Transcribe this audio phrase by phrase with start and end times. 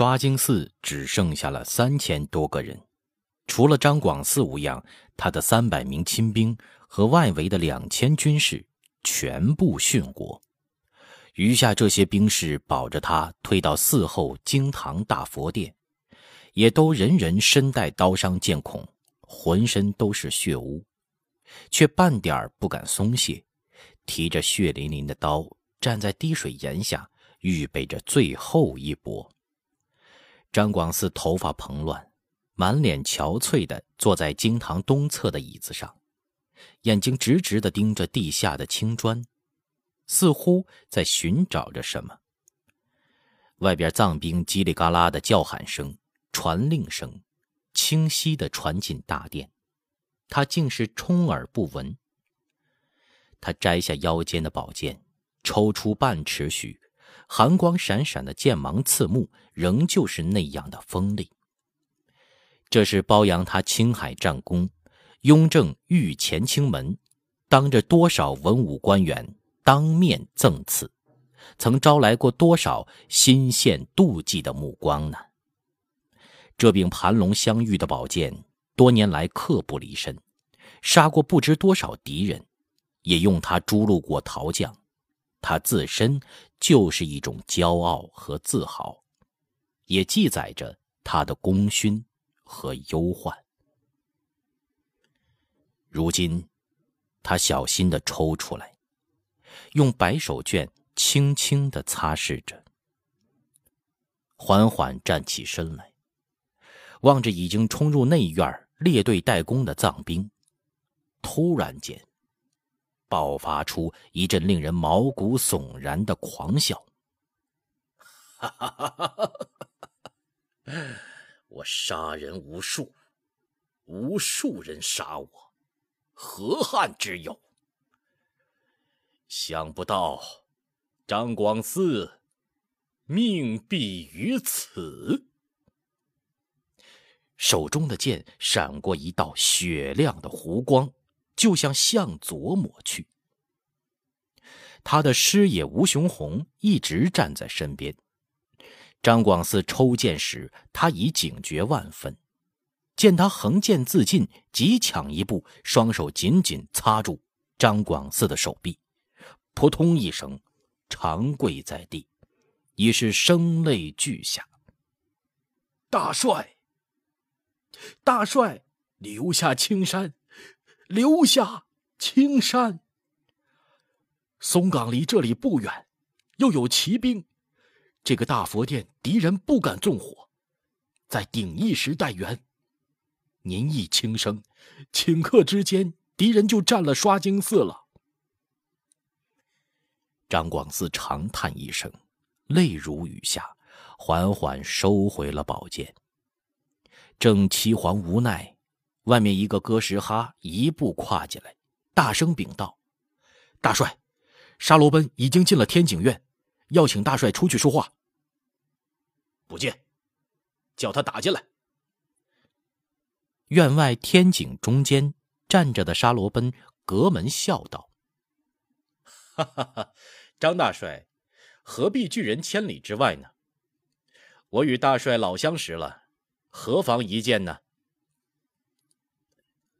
[0.00, 2.80] 刷经寺只剩下了三千多个人，
[3.46, 4.82] 除了张广嗣无恙，
[5.14, 6.56] 他的三百名亲兵
[6.88, 8.64] 和外围的两千军士
[9.04, 10.40] 全部殉国，
[11.34, 15.74] 余下这些兵士保着他退到寺后经堂大佛殿，
[16.54, 18.88] 也都人人身带刀伤剑孔，
[19.20, 20.82] 浑身都是血污，
[21.70, 23.44] 却半点不敢松懈，
[24.06, 25.46] 提着血淋淋的刀
[25.78, 27.06] 站在滴水岩下，
[27.40, 29.30] 预备着最后一搏。
[30.52, 32.10] 张广嗣头发蓬乱，
[32.54, 36.00] 满脸憔悴地坐在经堂东侧的椅子上，
[36.82, 39.24] 眼睛直直地盯着地下的青砖，
[40.06, 42.18] 似乎在寻找着什么。
[43.58, 45.96] 外边藏兵叽里嘎啦的叫喊声、
[46.32, 47.22] 传令声，
[47.74, 49.50] 清晰地传进大殿，
[50.28, 51.96] 他竟是充耳不闻。
[53.40, 55.04] 他摘下腰间的宝剑，
[55.44, 56.80] 抽出半尺许。
[57.32, 59.30] 寒光闪闪的剑芒刺目，
[59.60, 61.28] 仍旧是那样的锋利。
[62.70, 64.70] 这是褒扬他青海战功，
[65.20, 66.96] 雍正御前清门，
[67.46, 70.90] 当着多少文武官员当面赠赐，
[71.58, 75.18] 曾招来过多少心羡妒忌的目光呢？
[76.56, 78.44] 这柄盘龙镶玉的宝剑，
[78.76, 80.16] 多年来刻不离身，
[80.80, 82.42] 杀过不知多少敌人，
[83.02, 84.74] 也用它诛戮过陶将。
[85.42, 86.20] 他自身
[86.60, 89.02] 就是一种骄傲和自豪，
[89.90, 92.04] 也记载着他的功勋
[92.44, 93.36] 和忧患。
[95.88, 96.48] 如今，
[97.24, 98.78] 他小心的抽出来，
[99.72, 102.64] 用白手绢轻轻的擦拭着，
[104.36, 105.92] 缓缓站起身来，
[107.00, 110.30] 望着已经冲入内院列队待攻的藏兵，
[111.20, 112.00] 突然间。
[113.08, 116.80] 爆发出一阵令人毛骨悚然的狂笑。
[118.38, 119.69] 哈哈哈哈哈！
[121.48, 122.94] 我杀人无数，
[123.86, 125.52] 无数人杀我，
[126.12, 127.40] 何憾之有？
[129.28, 130.20] 想不到
[131.06, 132.18] 张广嗣
[133.04, 135.26] 命毙于此。
[137.36, 140.92] 手中的剑闪过一道雪亮的弧光。
[141.36, 143.06] 就像向左抹去。
[144.84, 147.96] 他的师爷吴雄红一直站在身边。
[149.02, 152.16] 张广嗣抽剑时，他已警觉万分。
[152.96, 157.22] 见他横剑自尽，急抢一步，双手紧紧擦住
[157.58, 158.78] 张广嗣的手臂，
[159.54, 160.38] 扑通一声，
[160.90, 162.06] 长跪在地，
[162.74, 164.46] 已是声泪俱下。
[165.88, 166.56] 大帅，
[168.04, 168.62] 大帅，
[168.98, 170.14] 留下青山。
[170.88, 171.66] 留下
[171.98, 172.80] 青山。
[174.40, 175.86] 松岗离这里不远，
[176.38, 177.24] 又有骑兵，
[178.02, 180.28] 这个大佛殿敌人不敢纵火，
[181.08, 182.42] 在鼎一时待援。
[183.42, 184.42] 您一轻声，
[184.92, 187.86] 顷刻之间，敌人就占了刷经寺了。
[190.28, 191.92] 张广嗣长叹一声，
[192.46, 193.56] 泪如雨下，
[193.98, 195.94] 缓缓收回了宝剑。
[197.18, 198.56] 正七皇无奈。
[199.04, 201.56] 外面一个哥什哈一步跨进来，
[201.94, 202.78] 大声禀道
[203.60, 203.98] ：“大帅，
[204.58, 206.22] 沙罗奔已经进了天井院，
[206.70, 207.92] 要请大帅出去说话。”
[209.46, 209.84] 不见，
[210.76, 211.44] 叫他打进来。
[213.48, 215.14] 院外天井中间
[215.48, 216.52] 站着的沙罗奔
[216.84, 217.90] 隔门笑道
[219.02, 219.92] ：“哈哈哈，
[220.38, 221.08] 张大帅，
[221.62, 223.30] 何必拒人千里之外呢？
[224.50, 226.04] 我与大帅老相识了，
[226.48, 227.58] 何妨一见呢？”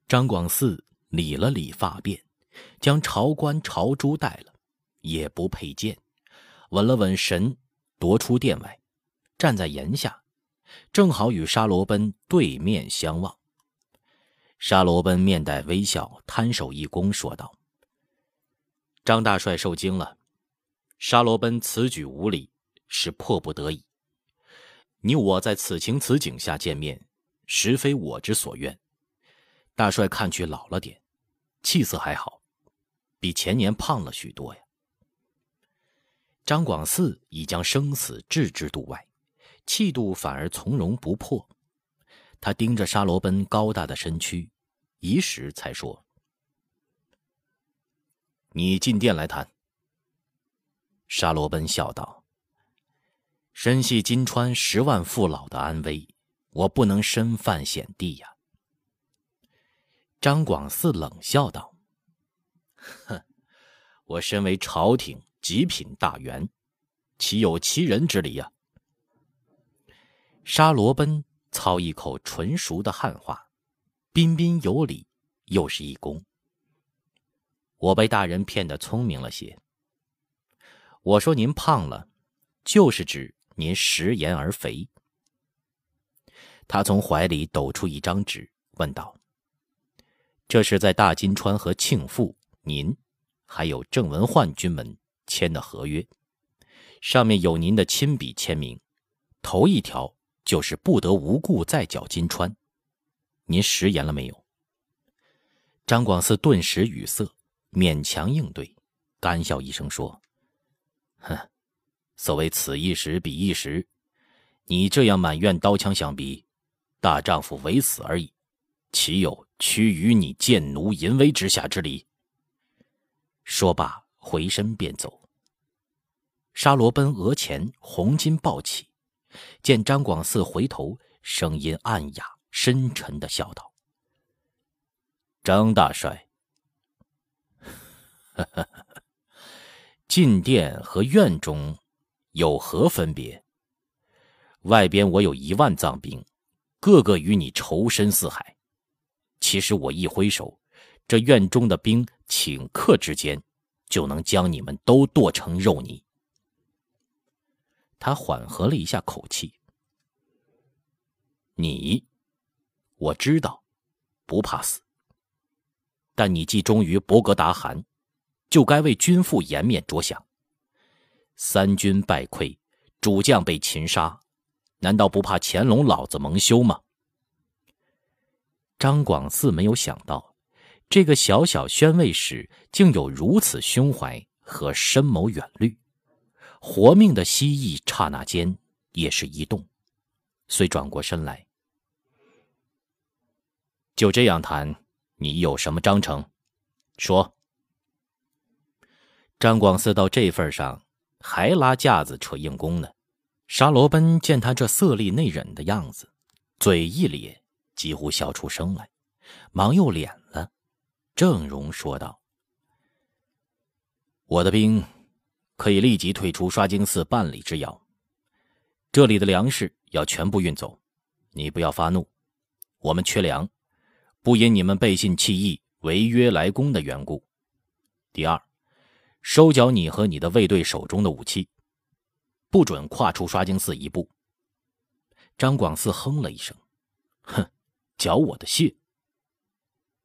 [0.08, 2.20] 张广嗣理了理发辫，
[2.80, 4.52] 将朝冠朝珠戴了，
[5.02, 5.96] 也不佩剑，
[6.70, 7.56] 稳了稳神，
[7.98, 8.80] 踱出殿外，
[9.38, 10.22] 站在檐下，
[10.92, 13.38] 正好与沙罗奔对面相望。
[14.58, 17.58] 沙罗奔面带微笑，摊手一躬，说道
[19.04, 20.18] ：“张大帅受惊了。
[20.98, 22.50] 沙罗奔此举无礼，
[22.86, 23.84] 是迫不得已。
[24.98, 27.02] 你我在此情此景下见面，
[27.46, 28.78] 实非我之所愿。”
[29.74, 31.00] 大帅看去老了点，
[31.62, 32.42] 气色还好，
[33.18, 34.60] 比前年胖了许多呀。
[36.44, 39.08] 张广嗣已将生死置之度外，
[39.66, 41.48] 气度反而从容不迫。
[42.40, 44.50] 他盯着沙罗奔高大的身躯，
[44.98, 46.04] 一时才说
[48.52, 49.52] ：“你进殿来谈。”
[51.06, 52.24] 沙罗奔笑道
[53.52, 56.08] ：“身系金川十万父老的安危，
[56.50, 58.36] 我不能身犯险地呀。”
[60.20, 61.76] 张广嗣冷笑道
[63.06, 63.22] ：“哼，
[64.04, 66.48] 我身为朝廷极品大员，
[67.18, 68.52] 岂有欺人之理呀？”
[70.46, 73.50] 沙罗奔操一口纯熟的汉话，
[74.12, 75.08] 彬彬有礼，
[75.46, 76.22] 又是一躬。
[77.78, 79.58] 我被大人骗得聪明了些。
[81.02, 82.08] 我说您胖了，
[82.62, 84.88] 就是指您食言而肥。
[86.68, 89.18] 他从怀里抖出一张纸，问道
[90.46, 92.96] ：“这是在大金川和庆父、您，
[93.46, 94.96] 还有郑文焕军门
[95.30, 96.04] 签的合约，
[97.00, 98.78] 上面有您的亲笔签名。
[99.40, 100.12] 头一条
[100.44, 102.54] 就是不得无故再剿金川。
[103.44, 104.44] 您食言了没有？”
[105.86, 107.24] 张广嗣顿时语塞，
[107.70, 108.74] 勉强应对，
[109.20, 110.20] 干笑一声说
[111.20, 111.38] ：“哼，
[112.16, 113.86] 所谓此一时彼一时，
[114.64, 116.44] 你这样满院刀枪相逼。”
[117.00, 118.30] 大丈夫唯死而已，
[118.92, 122.04] 岂有屈于你贱奴淫威之下之理？
[123.44, 125.19] 说罢，回身便走。
[126.54, 128.88] 沙罗奔额前红巾暴起，
[129.62, 133.72] 见张广嗣回头，声音暗哑深沉的笑道
[135.42, 136.28] ：“张大帅，
[140.08, 141.78] 进殿和院中
[142.32, 143.44] 有何分别？
[144.62, 146.24] 外边我有一万藏兵。”
[146.80, 148.56] 个个与你仇深似海，
[149.38, 150.58] 其实我一挥手，
[151.06, 153.38] 这院中的兵顷刻之间
[153.90, 156.02] 就能将你们都剁成肉泥。
[158.00, 159.54] 他缓和了一下口气
[161.54, 162.04] ：“你，
[162.96, 163.62] 我知道，
[164.26, 164.80] 不怕死。
[166.16, 167.84] 但你既忠于伯格达汗，
[168.48, 170.26] 就该为君父颜面着想。
[171.36, 172.58] 三军败溃，
[173.00, 174.18] 主将被擒杀。”
[174.82, 176.80] 难道不怕乾隆老子蒙羞吗？
[178.78, 180.34] 张广嗣没有想到，
[180.88, 185.78] 这个小小宣慰使竟有如此胸怀和深谋远虑。
[186.60, 188.56] 活命的蜥蜴刹那间
[188.92, 189.66] 也是一动，
[190.46, 191.46] 遂转过身来。
[193.96, 194.76] 就这样谈，
[195.16, 196.30] 你有什么章程？
[196.98, 197.34] 说。
[199.38, 200.82] 张广四到这份上，
[201.20, 202.88] 还拉架子扯硬弓呢。
[203.48, 206.12] 沙罗奔见他这色厉内荏的样子，
[206.58, 207.42] 嘴一咧，
[207.74, 208.90] 几乎笑出声来，
[209.50, 210.52] 忙又敛了，
[211.14, 212.20] 郑容说道
[214.26, 214.84] ：“我的兵
[215.60, 217.86] 可以立即退出刷经寺半里之遥，
[218.90, 220.80] 这里的粮食要全部运走，
[221.32, 222.08] 你不要发怒，
[222.78, 223.46] 我们缺粮，
[224.22, 227.22] 不因你们背信弃义、违约来攻的缘故。
[228.10, 228.42] 第二，
[229.20, 231.46] 收缴你和你的卫队手中的武器。”
[232.48, 234.08] 不准跨出刷经寺一步。
[235.36, 236.56] 张广嗣哼了一声
[237.20, 237.50] ：“哼，
[237.98, 238.76] 缴我的械！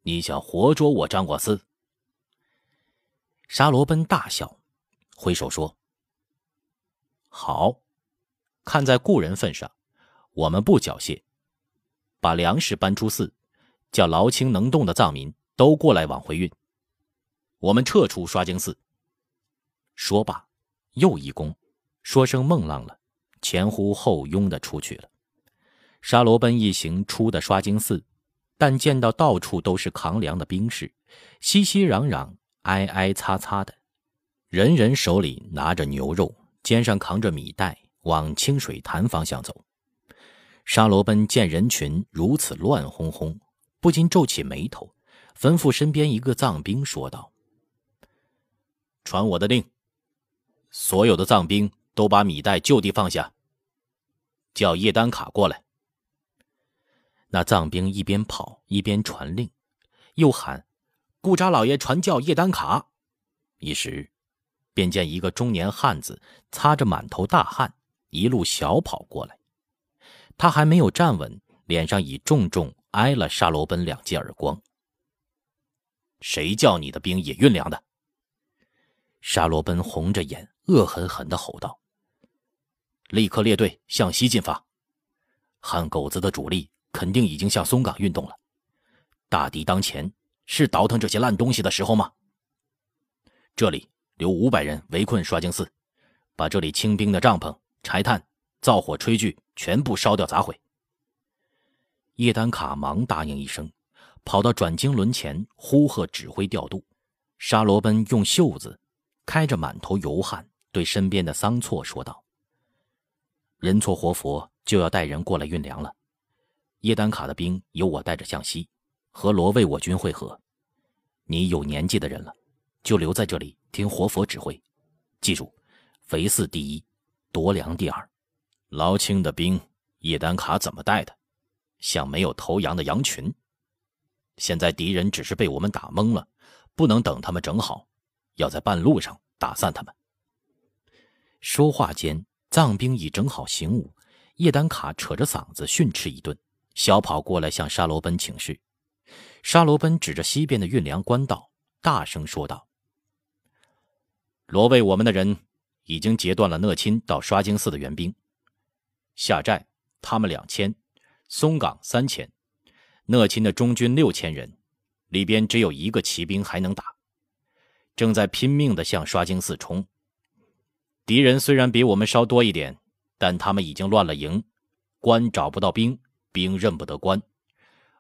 [0.01, 1.61] 你想活捉我张广嗣？”
[3.47, 4.59] 沙罗奔大笑，
[5.15, 5.75] 挥手说
[7.29, 7.81] ：“好，
[8.63, 9.71] 看在故人份上，
[10.33, 11.23] 我们不缴械，
[12.19, 13.33] 把粮食搬出寺，
[13.91, 16.51] 叫劳轻能动的藏民都过来往回运。
[17.59, 18.77] 我们撤出刷经寺。”
[19.95, 20.47] 说罢，
[20.93, 21.55] 又一躬。
[22.03, 22.99] 说声孟浪了，
[23.41, 25.09] 前呼后拥的出去了。
[26.01, 28.05] 沙罗奔一行出的刷经寺，
[28.59, 30.93] 但见到到处都是扛粮的兵士，
[31.41, 33.73] 熙熙攘攘，挨挨擦擦的，
[34.49, 39.65] 人人手里拿着牛肉，肩上扛着米袋，往清水潭方向走。
[40.63, 43.39] 沙罗奔见人群如此乱哄哄，
[43.79, 44.95] 不禁皱起眉头，
[45.37, 47.31] 吩咐身边一个藏兵说道
[49.03, 49.63] ：“传我的令，
[50.71, 53.31] 所有的藏兵。”都把米袋就地放下，
[54.53, 55.63] 叫叶丹卡过来。
[57.29, 59.49] 那藏兵一边跑一边传令，
[60.15, 60.67] 又喊
[61.21, 62.89] ：“顾扎老爷传教叶丹卡。”
[63.59, 64.11] 一时，
[64.75, 67.73] 便见一个中年汉子擦着满头大汗，
[68.09, 69.39] 一路小跑过来。
[70.37, 74.61] 他还没有站稳，脸上已重重挨了沙罗奔两记耳光。
[76.19, 77.83] 谁叫你的兵也运粮的？
[79.21, 81.79] 沙罗奔红着眼，恶狠狠地吼道。
[83.09, 84.65] 立刻列队向西进发，
[85.61, 88.37] 汉狗子的主力肯定已经向松岗运动了。
[89.29, 90.11] 大敌当前，
[90.45, 92.11] 是倒腾这些烂东西的时候吗？
[93.55, 95.69] 这里留五百人围困刷经寺，
[96.35, 98.23] 把这里清兵的帐篷、柴炭、
[98.61, 100.59] 灶火、炊具全部烧掉砸毁。
[102.15, 103.69] 叶丹卡忙答应一声，
[104.23, 106.83] 跑到转经轮前呼喝指挥调度。
[107.37, 108.79] 沙罗奔用袖子
[109.25, 112.23] 开着满头油汗，对身边的桑措说道。
[113.57, 115.93] 人错活佛就要带人过来运粮了，
[116.79, 118.67] 叶丹卡的兵由我带着向西，
[119.11, 120.39] 和罗卫我军会合。
[121.25, 122.33] 你有年纪的人了，
[122.83, 124.57] 就留在这里听活佛指挥。
[125.19, 125.53] 记住，
[125.99, 126.81] 肥四第一，
[127.33, 128.09] 夺粮第二。
[128.69, 129.59] 劳清的兵
[129.99, 131.13] 叶丹卡怎么带的？
[131.79, 133.29] 像没有头羊的羊群。
[134.37, 136.25] 现在敌人只是被我们打懵了，
[136.73, 137.85] 不能等他们整好，
[138.35, 139.93] 要在半路上打散他们。
[141.41, 143.93] 说话间，藏兵已整好行伍，
[144.35, 146.37] 叶丹卡扯着嗓子训斥一顿，
[146.75, 148.57] 小跑过来向沙罗奔请示。
[149.43, 151.51] 沙罗奔指着西边的运粮官道，
[151.81, 152.65] 大声说道
[154.47, 155.37] ：“罗卫，我们的人
[155.85, 158.13] 已经截断了讷钦到刷经寺的援兵，
[159.15, 159.67] 下寨。”
[160.07, 160.75] 他们两千，
[161.27, 162.31] 松岗三千，
[163.07, 164.55] 讷钦的中军六千人，
[165.07, 166.97] 里边只有一个骑兵还能打，
[167.95, 169.87] 正在拼命的向刷经寺冲。
[171.07, 172.77] 敌人虽然比我们稍多一点，
[173.17, 174.43] 但他们已经乱了营，
[174.99, 175.99] 官找不到兵，
[176.31, 177.19] 兵认不得官，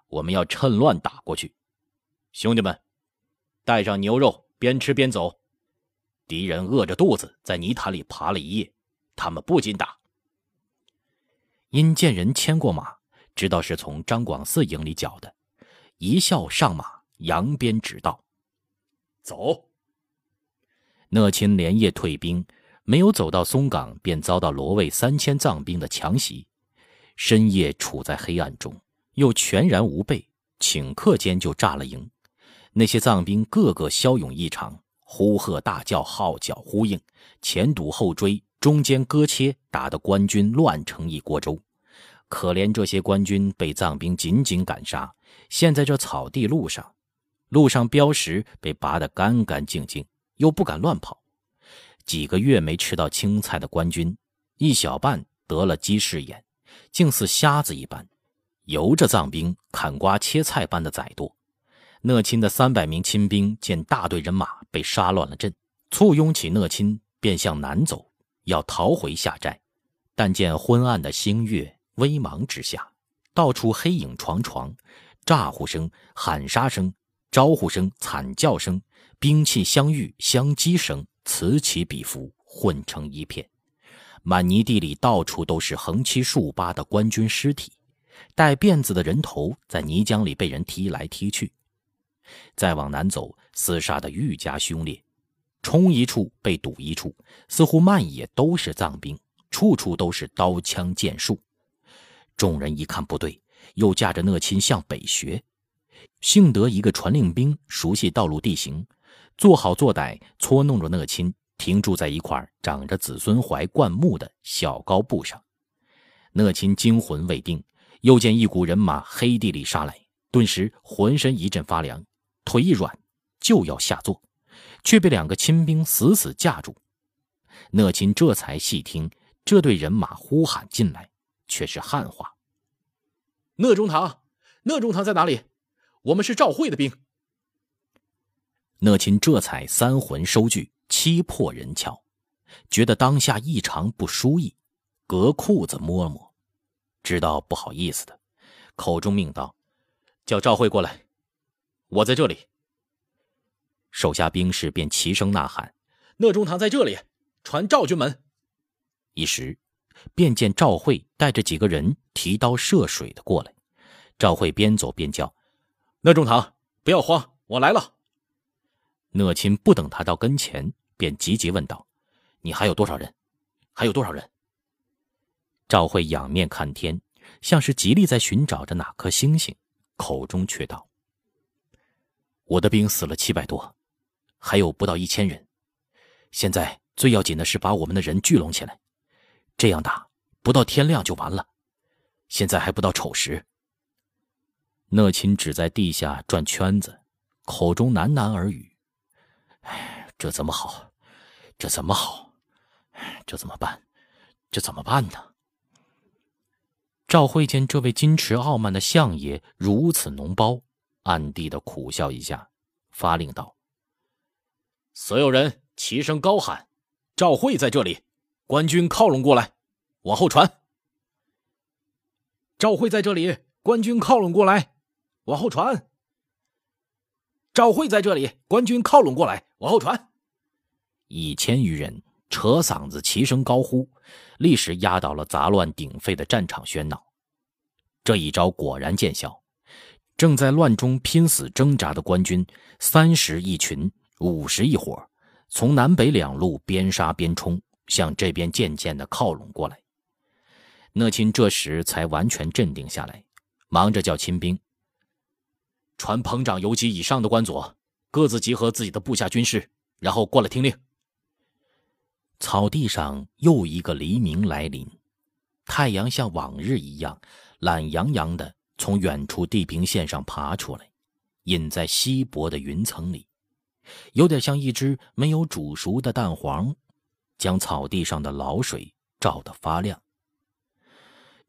[0.09, 1.55] 我们要趁乱打过去。
[2.33, 2.79] 兄弟们，
[3.63, 5.39] 带上牛肉，边吃边走。
[6.27, 8.71] 敌人饿着肚子在泥潭里爬了一夜，
[9.15, 9.97] 他们不禁打。
[11.69, 12.95] 因见人牵过马，
[13.35, 15.33] 知道是从张广四营里缴的，
[15.97, 16.85] 一笑上马，
[17.17, 18.23] 扬鞭指道
[19.21, 19.65] ：“走。”
[21.09, 22.45] 讷钦连夜退兵，
[22.83, 26.47] 没有走到松岗，便遭到罗卫三千藏兵的强袭。
[27.15, 28.75] 深夜处在黑暗中，
[29.13, 30.27] 又全然无备，
[30.59, 32.09] 顷刻间就炸了营。
[32.73, 36.99] 那些藏兵个个骁勇异常，呼喝大叫，号角呼应，
[37.41, 41.57] 前堵后追，中间割切，打得官军乱成一锅粥。
[42.27, 45.13] 可怜这些官军被藏兵紧紧赶杀，
[45.49, 46.93] 陷在这草地路上，
[47.49, 50.03] 路上标识被拔得干干净净，
[50.37, 51.21] 又不敢乱跑。
[52.03, 54.17] 几个月没吃到青菜的官军，
[54.57, 56.43] 一小半得了鸡视眼，
[56.91, 58.07] 竟似瞎子一般，
[58.63, 61.34] 由着藏兵砍瓜切菜般的宰剁。
[62.07, 65.51] 讷钦的三百名亲兵见大队人马被杀乱了阵，
[65.89, 68.11] 簇拥起讷钦，便向南走，
[68.43, 69.59] 要逃回下寨，
[70.13, 71.75] 但见昏暗的星月。
[71.95, 72.87] 微茫之下，
[73.33, 74.71] 到处黑影幢幢，
[75.25, 76.93] 咋呼声、喊杀声、
[77.31, 78.79] 招呼声、惨叫声、
[79.17, 83.49] 兵器相遇相击声此起彼伏，混成一片。
[84.21, 87.71] 满泥地里到处都是横七竖八的官军尸体，
[88.35, 91.51] 带辫子的人头在泥浆里被人踢来踢去。
[92.55, 95.01] 再往南走，厮杀的愈加凶烈，
[95.61, 97.15] 冲一处被堵一处，
[97.47, 99.17] 似乎漫野都是藏兵，
[99.49, 101.39] 处处都是刀枪剑术。
[102.37, 103.41] 众人一看不对，
[103.75, 105.41] 又架着讷钦向北学。
[106.21, 108.85] 幸得一个传令兵熟悉道路地形，
[109.37, 115.41] 做好做歹，搓弄着讷钦停住在一块长着子孙槐灌木的小高布上。
[116.33, 117.63] 讷钦惊魂未定，
[118.01, 119.97] 又见一股人马黑地里杀来，
[120.31, 122.03] 顿时浑身一阵发凉，
[122.45, 122.97] 腿一软，
[123.41, 124.21] 就要下坐，
[124.83, 126.77] 却被两个亲兵死死架住。
[127.71, 129.11] 讷钦这才细听，
[129.43, 131.09] 这队人马呼喊进来。
[131.47, 132.35] 却是汉话。
[133.55, 134.23] 讷中堂，
[134.63, 135.43] 讷中堂在哪里？
[136.01, 136.91] 我们是赵慧的兵。
[138.79, 142.01] 讷钦这才三魂收聚，七魄人窍，
[142.71, 144.55] 觉得当下异常不舒意，
[145.05, 146.33] 隔裤子摸了摸，
[147.03, 148.19] 知道不好意思的，
[148.75, 149.55] 口中命道
[150.25, 151.04] ：“叫赵慧过来，
[151.87, 152.47] 我在这里。”
[153.91, 155.73] 手下兵士便齐声呐喊
[156.17, 156.97] ：“讷中堂在这里，
[157.43, 158.23] 传赵军门。”
[159.13, 159.57] 一时。
[160.13, 163.53] 便见赵慧带着几个人提刀涉水的过来。
[164.19, 165.33] 赵慧边走边叫
[166.03, 167.95] ：“讷中堂，不要慌，我来了。”
[169.11, 171.87] 乐钦不等他到跟前，便急急问道
[172.41, 173.15] ：“你还有多少人？
[173.71, 174.29] 还有多少人？”
[175.67, 177.01] 赵慧仰面看天，
[177.41, 179.55] 像是极力在寻找着哪颗星星，
[179.95, 180.87] 口中却道
[182.45, 183.75] ：“我的兵死了七百多，
[184.37, 185.47] 还有不到一千人。
[186.31, 188.79] 现在最要紧的是把我们的人聚拢起来。”
[189.57, 190.07] 这样打，
[190.41, 191.47] 不到天亮就完了。
[192.27, 193.45] 现在还不到丑时。
[194.89, 197.01] 讷钦只在地下转圈子，
[197.45, 198.75] 口中喃喃耳语
[199.61, 200.91] ：“哎，这怎么好？
[201.57, 202.33] 这怎么好？
[203.25, 203.81] 这怎么办？
[204.51, 205.33] 这怎么办呢？”
[207.07, 210.61] 赵慧见这位矜持傲慢的相爷如此脓包，
[211.05, 212.51] 暗地的苦笑一下，
[212.91, 213.55] 发令道
[214.93, 216.67] ：“所有人齐声高喊
[217.17, 218.03] ：‘赵慧在这里！’”
[218.47, 219.55] 官军靠拢过来，
[220.03, 220.61] 往后传。
[222.59, 224.75] 赵慧在这里，官军靠拢过来，
[225.23, 225.89] 往后传。
[227.53, 230.11] 赵慧在这里，官军靠拢过来，往后传。
[231.07, 233.89] 一千余人扯嗓子齐声高呼，
[234.37, 237.03] 立时压倒了杂乱鼎沸的战场喧闹。
[238.03, 239.41] 这一招果然见效，
[240.17, 242.45] 正在乱中拼死挣扎的官军，
[242.79, 245.09] 三十一群，五十一伙，
[245.49, 247.61] 从南北两路边杀边冲。
[247.87, 249.79] 向这边渐渐的靠拢过来。
[250.93, 253.23] 讷亲这时才完全镇定下来，
[253.69, 254.57] 忙着叫亲兵
[255.95, 257.77] 传彭长游击以上的官佐，
[258.09, 259.69] 各自集合自己的部下军士，
[259.99, 260.75] 然后过来听令。
[262.39, 264.89] 草地上又一个黎明来临，
[265.65, 267.21] 太阳像往日一样
[267.59, 270.89] 懒洋洋的从远处地平线上爬出来，
[271.43, 273.25] 隐在稀薄的云层里，
[274.13, 276.75] 有点像一只没有煮熟的蛋黄，
[277.37, 280.01] 将草地上的老水照得发亮。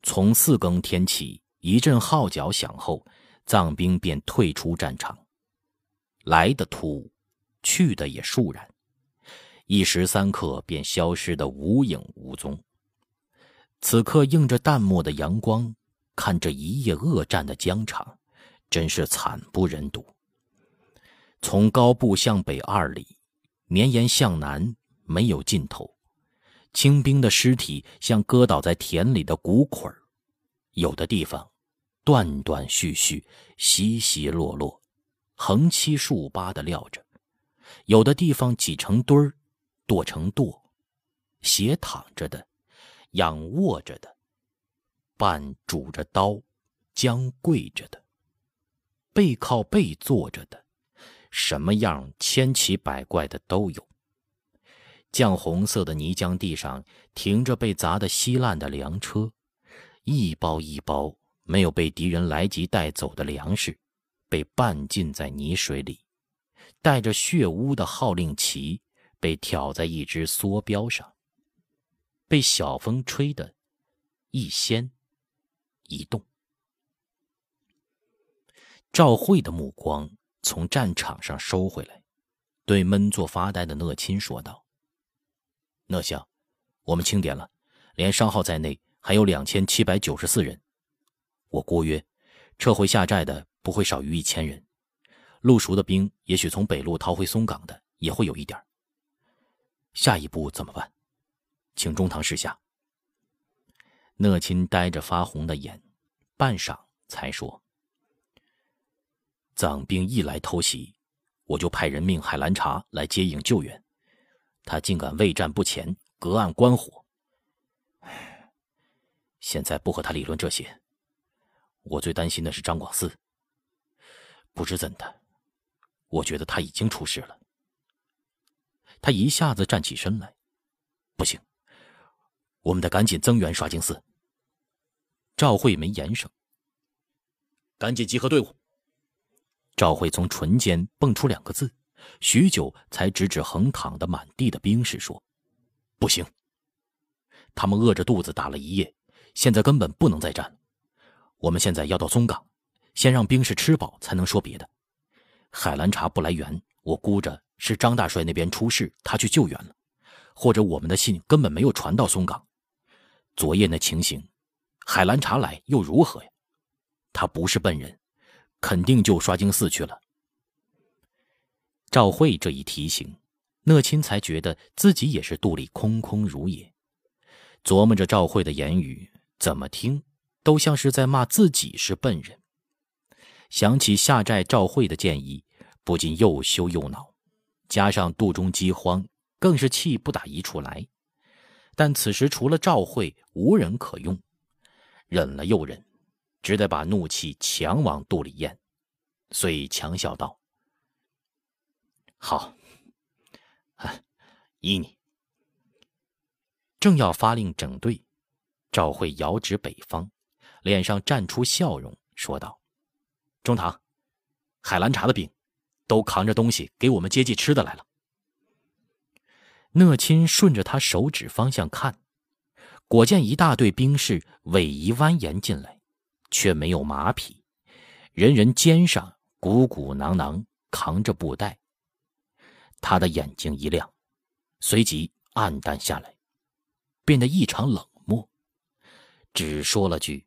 [0.02, 3.04] 从四更天起，一阵号角响后，
[3.44, 5.18] 藏兵便退出战场。
[6.24, 7.10] 来的突兀，
[7.62, 8.68] 去的也倏然，
[9.66, 12.56] 一时三刻便消失得无影无踪。
[13.80, 15.74] 此刻映着淡漠的阳光，
[16.16, 18.18] 看这一夜恶战的疆场，
[18.68, 20.04] 真是惨不忍睹。
[21.42, 23.18] 从高部向北二里，
[23.66, 25.94] 绵延向南，没有尽头。
[26.72, 29.94] 清兵的尸体像搁倒在田里的谷捆
[30.72, 31.48] 有的地方
[32.04, 33.24] 断断续续、
[33.56, 34.82] 稀稀落落，
[35.34, 37.00] 横七竖八的撂着；
[37.84, 39.34] 有的地方挤成堆儿，
[39.86, 40.60] 垛成垛，
[41.42, 42.46] 斜躺着的，
[43.12, 44.15] 仰卧着的，
[45.16, 46.40] 半拄着刀，
[46.94, 48.02] 将跪着的，
[49.12, 50.64] 背靠背坐着的，
[51.30, 53.88] 什么样千奇百怪的都有。
[55.12, 59.32] 绛红色的泥浆地上停着被砸得稀烂的粮车，
[60.04, 63.78] 一包一包没有被敌人来及带走的粮食，
[64.28, 66.00] 被半浸在泥水里；
[66.82, 68.82] 带着血污的号令旗
[69.18, 71.14] 被挑在一只梭镖上，
[72.28, 73.54] 被小风吹得
[74.32, 74.90] 一掀
[75.88, 76.24] 一动。
[78.92, 80.10] 赵慧的目光
[80.42, 82.02] 从战场上收回来，
[82.64, 84.64] 对闷坐发呆的讷亲说道。
[85.86, 86.26] 讷相，
[86.82, 87.50] 我们清点了，
[87.94, 90.60] 连伤号在内，还有两千七百九十四人。
[91.48, 92.04] 我估约，
[92.58, 94.64] 撤回下寨的不会少于一千人。
[95.42, 98.60] 陆熟的兵，也许从北路逃回松岗的也会有一点。
[99.92, 100.92] 下一步怎么办？
[101.76, 102.58] 请中堂示下。
[104.16, 105.80] 讷亲呆着发红的眼，
[106.36, 107.62] 半晌才说
[109.56, 110.94] ：“藏兵一来偷袭，
[111.44, 113.82] 我就派人命海兰察来接应救援。”
[114.64, 117.04] 他竟敢畏战不前，隔岸观火。
[119.38, 120.80] 现在不和他理论这些，
[121.82, 123.14] 我最担心的是张广嗣。
[124.52, 125.20] 不知怎的，
[126.08, 127.38] 我觉得他已经出事了。
[129.00, 130.34] 他一下子站起身来，
[131.16, 131.40] 不行，
[132.62, 134.02] 我们得赶紧增援刷经寺。
[135.36, 136.30] 赵慧没言声，
[137.76, 138.56] 赶紧集合队伍。
[139.76, 141.70] 赵慧从唇间蹦出两个字。
[142.20, 145.22] 许久，才指指横躺的满地的兵士说
[145.98, 146.24] ：“不行，
[147.54, 148.94] 他们饿着肚子打了一夜，
[149.34, 150.56] 现在根本不能再战。
[151.36, 152.46] 我们现在要到松岗，
[152.94, 154.66] 先让兵士吃饱，才能说别的。
[155.50, 159.76] 海兰察不来援，我估着是张大帅那边出事，他去救援了，
[160.34, 162.42] 或者我们的信根本没有传到松岗。
[163.34, 164.26] 昨夜那情形，
[164.88, 166.30] 海兰察来又如何呀？
[167.12, 167.98] 他不是笨人，
[168.60, 170.00] 肯定就刷经寺去了。”
[171.90, 173.16] 赵慧这一提醒，
[173.64, 176.72] 讷亲才觉得自己也是肚里空空如也。
[177.64, 180.04] 琢磨着赵慧的言语，怎么听
[180.44, 182.40] 都像是在骂自己是笨人。
[183.50, 185.44] 想起下寨赵慧的建议，
[185.82, 187.12] 不禁又羞又恼，
[187.68, 189.04] 加上肚中饥荒，
[189.40, 190.86] 更是气不打一处来。
[191.74, 194.18] 但此时除了赵慧，无人可用，
[195.08, 195.84] 忍了又忍，
[196.42, 198.58] 只得把怒气强往肚里咽，
[199.30, 200.40] 遂强笑道。
[202.18, 202.56] 好，
[204.60, 204.96] 依你。
[206.80, 208.04] 正要发令整队，
[208.70, 210.10] 赵慧遥指北方，
[210.62, 212.60] 脸上绽出笑容，说道
[213.42, 213.80] ：“中堂，
[214.62, 215.30] 海兰察的兵
[215.86, 217.86] 都扛着东西给我们接济吃的来了。”
[219.72, 221.98] 讷亲顺着他手指方向看，
[222.88, 225.80] 果见一大队兵士逶迤蜿蜒进来，
[226.30, 227.42] 却没有马匹，
[228.12, 231.58] 人人肩上鼓鼓囊囊扛着布袋。
[232.80, 233.92] 他的眼睛一亮，
[234.60, 236.14] 随即暗淡下来，
[237.04, 238.28] 变得异常冷漠，
[239.34, 240.24] 只说了句：“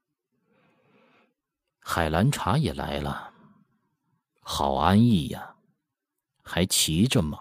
[1.79, 3.33] 海兰察也来了，
[4.41, 5.55] 好安逸呀，
[6.43, 7.39] 还骑着马。”